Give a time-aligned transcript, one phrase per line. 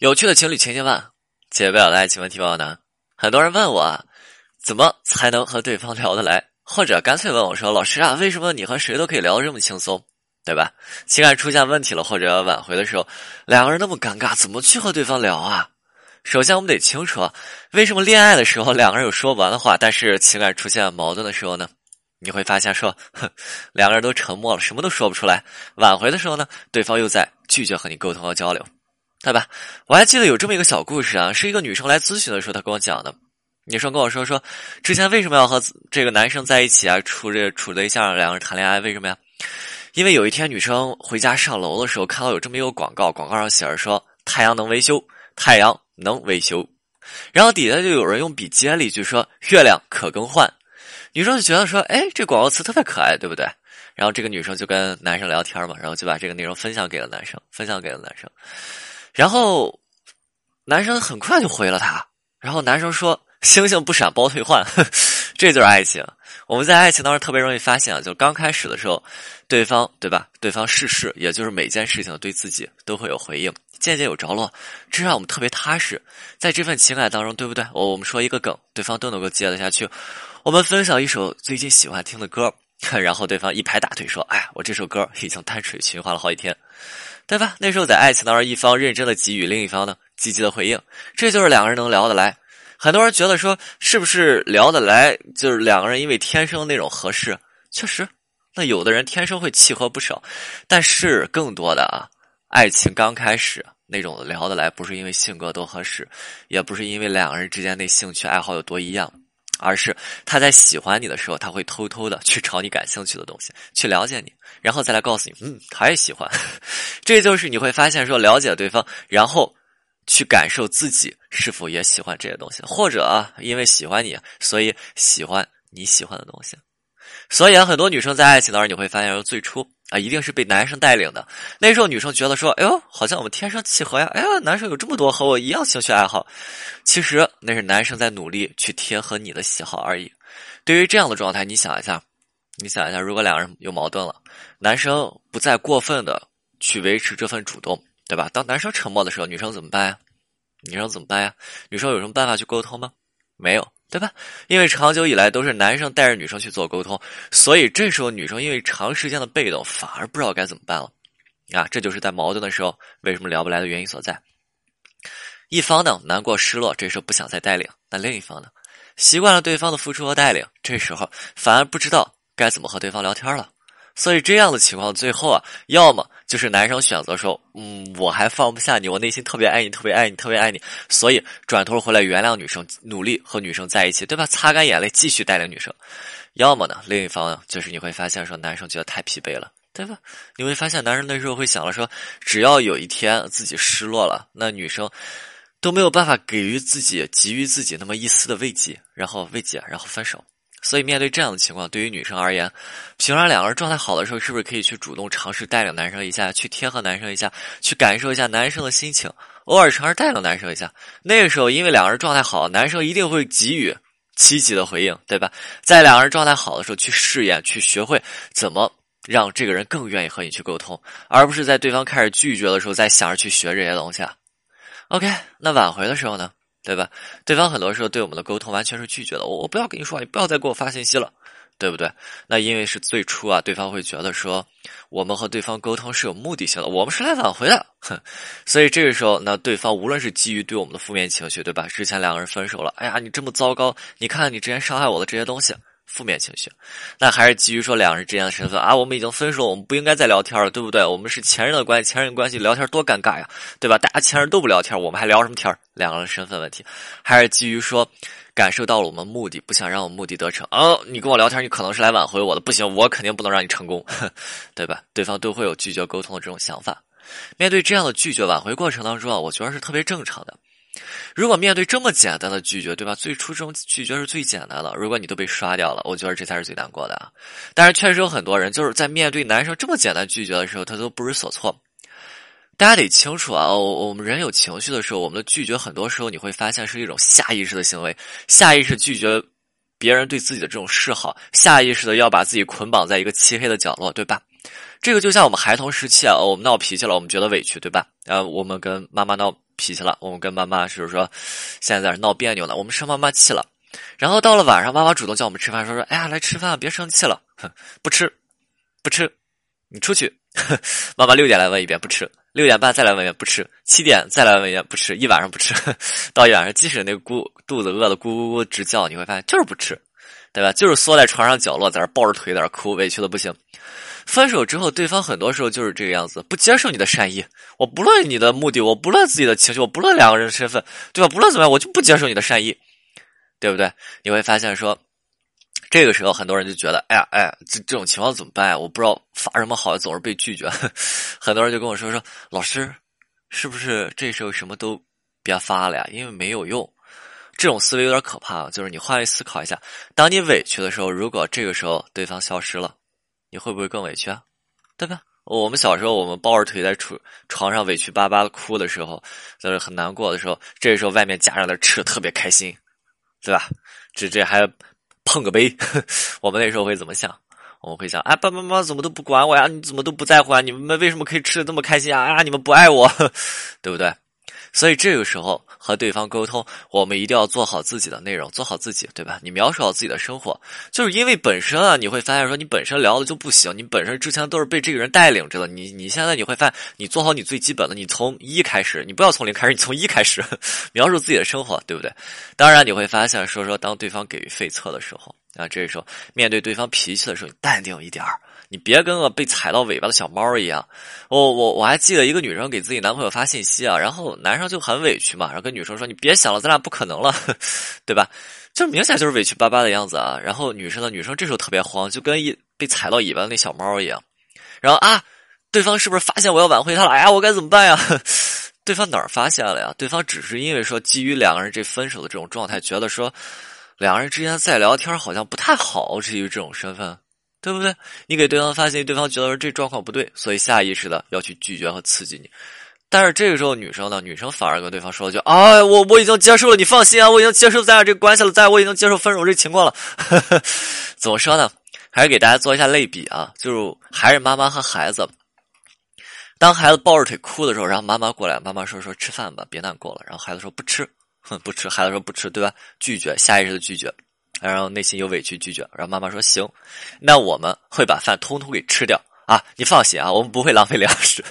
[0.00, 1.04] 有趣的情侣情境问，
[1.50, 2.78] 解不了的爱情问题报呢？
[3.18, 4.02] 很多人问我，
[4.64, 6.42] 怎么才能和对方聊得来？
[6.62, 10.02] 或者干脆问我说：“老师啊，为什么你和谁都可以聊得这么轻松，
[10.42, 10.72] 对吧？
[11.04, 13.06] 情感出现问题了或者挽回的时候，
[13.44, 15.68] 两个人那么尴尬，怎么去和对方聊啊？”
[16.24, 17.30] 首先，我们得清楚，
[17.72, 21.68] 为什么恋爱的时候两个人有说不完的话，但是情感出现矛盾的时候呢？
[22.20, 23.28] 你会发现，说，哼，
[23.74, 25.44] 两个人都沉默了，什么都说不出来。
[25.74, 28.64] 挽回的时候呢，对方又在拒绝和你沟通和交流。
[29.22, 29.46] 对吧？
[29.86, 33.14] 我还记得有这么一个小故事啊，是一个女生来咨询的时候，她跟我讲的。
[33.64, 34.42] 女生跟我说说，
[34.82, 36.98] 之前为什么要和这个男生在一起啊？
[37.02, 39.16] 处这处对象，两个人谈恋爱，为什么呀？
[39.92, 45.02] 因为有一天女生回家上楼的时候，看到有这么一个广告，广告上写着说太阳能维修，
[45.36, 46.66] 太阳能维修。
[47.32, 50.50] 然后底下就有人用笔接了一句说月亮可更换。
[51.12, 53.46] 女生就觉得说，哎，这广告词特别可爱，对不对？
[53.94, 58.30] 然后这个女生就跟男生聊天嘛，然后就把这个内容分享给了男生，分享给了男生。
[59.12, 59.80] 然后，
[60.64, 62.06] 男生很快就回了他。
[62.38, 64.64] 然后男生说：“星星不闪包退换，
[65.36, 66.04] 这就是爱情。
[66.46, 69.02] 我们在爱情当中特别容易发现啊，就刚开始的时候，
[69.46, 70.26] 对方对吧？
[70.40, 74.52] 对方事事，也就是每件事情对自己都会有回应，渐渐有着落，
[74.90, 76.00] 这让我们特别踏实。
[76.38, 77.66] 在这份情感当中，对不对？
[77.74, 79.88] 我我们说一个梗，对方都能够接得下去。
[80.42, 82.52] 我们分享一首最近喜欢听的歌，
[83.02, 86.56] 然后对方一拍大腿说：‘哎，我这首歌已经单曲循环了好几天。’”
[87.30, 87.54] 对吧？
[87.60, 90.76] 那时候在爱情当中，一方认真的给予，另一方呢积极的回应，
[91.14, 92.36] 这就是两个人能聊得来。
[92.76, 97.38] 很多人觉得说，是不是聊得来就是两个人因为天生那种合适？
[97.70, 98.08] 确实，
[98.56, 100.20] 那有的人天生会契合不少，
[100.66, 102.10] 但是更多的啊，
[102.48, 106.08] 爱情刚开始那种聊得来，不是因为性格多合适，
[106.48, 109.08] 也不是因为两个人之间那兴趣爱好有多一样。
[109.60, 116.28] 而是他在喜欢你的时候，他会偷偷的去找你感兴趣的东西，去了解你，然后再来告诉你，嗯，他也喜欢。
[117.04, 119.54] 这就是你会发现说了解对方，然后
[120.06, 126.56] 去感受自己是否也喜欢这些东西，或者啊，因为喜欢你，所以喜欢你喜欢的东西。
[127.28, 129.66] 所以啊，很多女生在爱情当中，你会发现说最初。
[129.90, 131.26] 啊，一定是被男生带领的。
[131.58, 134.06] 那时候女生觉得说：“哎呦，好像我们天生契合呀！
[134.14, 136.26] 哎呀，男生有这么多和我一样兴趣爱好。”
[136.84, 140.10] 其实那是男生在努力去贴合你的喜好而已。
[140.64, 142.02] 对于这样的状态，你想一下，
[142.58, 144.14] 你想一下，如果两个人有矛盾了，
[144.58, 146.28] 男生不再过分的
[146.60, 148.30] 去维持这份主动，对吧？
[148.32, 149.98] 当男生沉默的时候，女生怎么办呀？
[150.70, 151.34] 女生怎么办呀？
[151.68, 152.92] 女生有什么办法去沟通吗？
[153.36, 153.66] 没有。
[153.90, 154.10] 对吧？
[154.46, 160.90] 因为长久以来都是男生带着女生去做沟通，所以这时候女生因为长时间的被动，反而不知道该怎么办了。
[161.52, 164.18] 啊，这就是在矛盾的时候为什么聊不来的原因所在。
[165.48, 168.48] 一方呢难过失落，这时候不想再带领；那另一方呢
[168.96, 173.50] 习惯了对方的付出和带领，这时候反而不知道该怎么和对方聊天了。
[173.94, 184.26] 所以这样的情况，最后啊，要么就是男生选择说，嗯，我还放不下你，我内心特别爱你，特别爱你，特别爱你，所以转头回来原谅女生，努力和女生在一起，对吧？
[184.26, 185.74] 擦干眼泪，继续带领女生。
[186.34, 189.98] 要么呢，另一方就是你会发现说，男生觉得太疲惫了，对吧？
[190.36, 191.90] 你会发现男生那时候会想了说，
[192.20, 194.88] 只要有一天自己失落了，那女生
[195.60, 200.24] 都没有办法给予自己、给予自己那么一丝的慰藉，然后慰藉，然后分手。
[200.62, 202.50] 所以，面对这样的情况，对于女生而言，
[202.98, 209.10] 平常两个人状态好的时候，是不是可以去主动尝试带领男生一下，去贴合男生一下，去感受一下男生的心情，
[209.46, 210.72] 偶尔尝试带领男生一下？
[211.02, 213.74] 那个时候，因为两个人状态好，男生一定会给予
[214.14, 215.32] 积极的回应，对吧？
[215.62, 218.02] 在两个人状态好的时候，去试验，去学会
[218.34, 218.70] 怎么
[219.06, 224.04] 让这个人更愿意和你去沟通，而不是在对方开始拒绝的时候，再想着去学这些东西。
[224.88, 226.30] OK，那挽回的时候呢？
[226.62, 226.90] 对吧？
[227.24, 229.24] 对方很多时候对我们的沟通完全是拒绝的。
[229.24, 231.12] 我我不要跟你说话，你不要再给我发信息了，
[231.58, 231.90] 对不对？
[232.26, 234.46] 那因为是最初啊，对方会觉得说
[234.88, 237.98] 我们和对方沟通是有目的性的，我们是来挽回的，哼。
[238.44, 241.66] 所以这个时候，那对方无论是基于对我们的负面情绪，对吧？
[241.68, 245.54] 之前两个人分手了，哎呀，你这么糟糕，你看你之前伤害我的这些东西。
[245.92, 246.48] 负面情绪，
[247.00, 250.86] 那还是基于说两人之间的身份啊，我们已经分手，我们不应该再聊天了，对不对？
[250.86, 253.28] 我们是前任的关系，前任关系聊天多尴尬呀，
[253.58, 253.76] 对吧？
[253.76, 256.64] 大家前任都不聊天，我们还聊什么天两个人身份问题，
[257.02, 257.86] 还是基于说
[258.34, 260.78] 感受到了我们目的，不想让我目的得逞啊？
[260.86, 263.84] 你跟我聊天，你可能是来挽回我的，不行，我肯定不能让你成功，
[264.54, 264.80] 对吧？
[264.94, 266.80] 对方都会有拒绝沟通的这种想法。
[267.36, 270.36] 面对这样的拒绝挽回过程当中啊，我觉得是特别正常的。
[271.14, 272.94] 如果面对这么简单的拒绝，对吧？
[272.94, 274.72] 最初这种拒绝是最简单的。
[274.76, 277.10] 如果你都被刷掉了，我觉得这才是最难过的啊。
[277.54, 281.60] 但是确实有很多人就是在面对男生这么简单拒绝的时候，他都不知所措。
[282.56, 287.96] 大家得清楚啊，我我们人有情绪的时候，我们的拒绝很多时候你会发现是一种下意识的行为，
[288.28, 289.22] 下意识拒绝
[289.78, 294.22] 别人对自己的这种示好，下意识的要把自己捆绑在一个漆黑的角落，对吧？
[294.80, 297.86] 这个就像我们孩童时期啊，我们闹脾气了，我们觉得委屈，对吧？
[298.06, 299.36] 呃，我们跟妈妈闹。
[299.60, 301.08] 脾气了，我们跟妈妈就是说
[301.60, 303.46] 现在在这闹别扭呢，我们生妈妈气了。
[303.98, 307.20] 然后到了晚上，妈妈主动叫我们吃饭，说说，哎呀，来吃饭，别生气了。
[307.36, 307.48] 哼，
[307.82, 308.10] 不吃，
[308.82, 309.12] 不吃，
[309.68, 310.12] 你出去。
[310.96, 312.10] 妈妈六点来问一遍，不吃。
[312.32, 313.48] 六点半再来问一遍，不吃。
[313.64, 314.96] 七点再来问一遍，不吃。
[314.96, 315.54] 一晚上不吃，
[316.14, 319.80] 到一晚上，即使那咕肚子饿的咕咕咕直叫，你会发现就是不吃，
[320.32, 320.52] 对吧？
[320.52, 323.34] 就是缩在床上角落，在那抱着腿在那哭，委屈的不行。
[324.06, 327.24] 分手之后，对方很多时候就是这个样子，不接受你的善意。
[327.58, 331.08] 我不论你的目的，我不论自己的情绪，我不论两个人的身份，对吧？
[331.08, 332.56] 不论怎么样，我就不接受你的善意。
[333.38, 333.72] 对不对？
[334.02, 334.78] 你会发现说，
[335.70, 338.58] 这个时候很多人就觉得，哎呀，哎，这这种情况怎么办呀？
[338.58, 340.46] 我不知道发什么好，总是被拒绝。
[341.18, 342.70] 很多人就跟我说说，老师，
[343.30, 344.78] 是不是这时候什么都
[345.22, 345.88] 别发了呀？
[345.90, 346.70] 因为没有用。
[347.40, 348.50] 这种思维有点可怕啊。
[348.50, 349.58] 就是你换位思考一下，
[349.94, 352.74] 当你委屈的时候，如果这个时候对方消失了，
[353.30, 354.22] 你会不会更委屈啊？
[354.76, 355.00] 对吧？
[355.24, 357.00] 我们小时候，我们抱着腿在床
[357.30, 359.02] 床上委屈巴巴的哭的时候，
[359.38, 362.54] 就是很难过的时候，这时候外面家长在吃的特别开心。
[363.22, 363.48] 对吧？
[363.94, 364.46] 这这还
[365.04, 365.54] 碰个杯，
[366.20, 367.14] 我们那时候会怎么想？
[367.60, 369.46] 我们会想：啊，爸爸妈妈怎么都不管我呀？
[369.46, 370.40] 你怎么都不在乎啊？
[370.40, 372.14] 你们为什么可以吃的这么开心啊？
[372.14, 372.90] 啊，你们不爱我，
[373.60, 373.94] 对不对？
[374.52, 379.18] 所以这个时候和对方沟通，我们一定要做好自己的内容，做好自己，对吧？
[379.22, 390.24] 你描述好自己的生活，就是因为本身啊，你会发现说你本身聊的就不行，你本身之前都是被这个人带领着的，你你现在你会发现，你做好你最基本的，你从一开始，你不要从零开始，你从一开始
[390.72, 391.92] 描述自己的生活，对不对？
[392.36, 398.18] 当然你会发现，说说当对方给予费测的时候啊，这时候面对对方脾气的时候，你淡定一点儿。
[398.52, 400.68] 你别跟个被踩到尾巴的小猫一样，
[401.08, 407.14] 我我我还记得一个女生给自己男朋友发信息啊，然后男生就很委屈嘛，然后跟女生说：“你别想了，咱俩不可能了，
[407.86, 408.10] 对吧？”
[408.52, 410.18] 就明显就是委屈巴巴的样子啊。
[410.20, 414.02] 然后女生的女生这时候特别慌，就跟一被踩到尾巴那小猫一样。
[414.60, 415.00] 然后啊，
[415.52, 416.90] 对方是不是发现我要挽回他了？
[416.90, 417.78] 哎呀，我该怎么办呀？
[418.66, 419.72] 对方哪儿发现了呀？
[419.78, 423.14] 对方只是因为说基于两个人这分手的这种状态，觉得说
[423.78, 426.98] 两个人之间再聊天好像不太好，至于这种身份。
[427.40, 427.74] 对不对？
[428.06, 432.30] 你给对方发信息，对方觉得说这状况不对，所以下意识的要去拒绝和刺激你。
[432.88, 439.74] 但是这个时候，女生呢，女生反而跟对方说了句：“啊，我我已经接受了，你放心啊，我已经接受咱俩这个关系了，咱我已经接受分手这情况了。
[440.98, 441.50] ”怎么说呢？
[441.92, 445.08] 还是给大家做一下类比啊，就是还是妈妈和孩子。
[446.38, 450.02] 当孩子抱着腿哭的时候，然后妈妈过来，妈妈说说吃饭吧，别难过了。
[450.04, 450.88] 然后孩子说不吃，
[451.20, 451.68] 哼，不吃。
[451.68, 452.52] 孩子说不吃，对吧？
[452.80, 453.92] 拒绝，下意识的拒绝。
[454.40, 456.48] 然后内心有委屈拒绝，然后妈妈说行，
[457.00, 459.42] 那我们会把饭通通给吃掉啊！
[459.56, 461.24] 你放心啊，我们不会浪费粮食。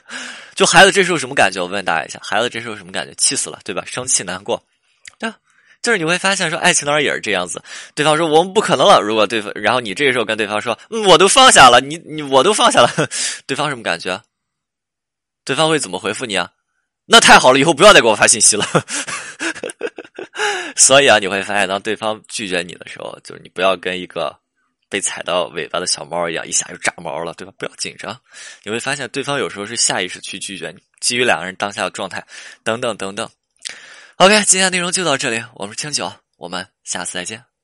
[0.54, 1.62] 就孩子这时候什么感觉？
[1.62, 3.14] 我问大家一下，孩子这时候什么感觉？
[3.14, 3.84] 气死了，对吧？
[3.86, 4.62] 生气难过，
[5.18, 5.30] 对，
[5.82, 7.62] 就是你会发现说，爱情当然也是这样子。
[7.94, 12.90] 对方说我们不可能了，如果对方，然后你这个时候跟对方说，我都放下了，你你我都放下了，
[13.46, 14.20] 对方什么感觉？
[15.44, 16.50] 对方会怎么回复你啊？
[17.04, 18.66] 那太好了，以后不要再给我发信息了。
[20.74, 24.36] 所以啊，你会发现，当对方拒绝你的时候，就是你不要跟一个
[24.88, 27.52] 被踩到尾巴的小猫一样，一下就炸毛了，对吧？
[27.58, 28.18] 不要紧张。
[28.62, 32.24] 你会发现，对方有时候是下意识去拒绝你，基于两个人当下的状态，
[32.64, 33.28] 等等等等。
[34.16, 37.55] OK，今天内容就到这里，我是清酒，我们下次再见。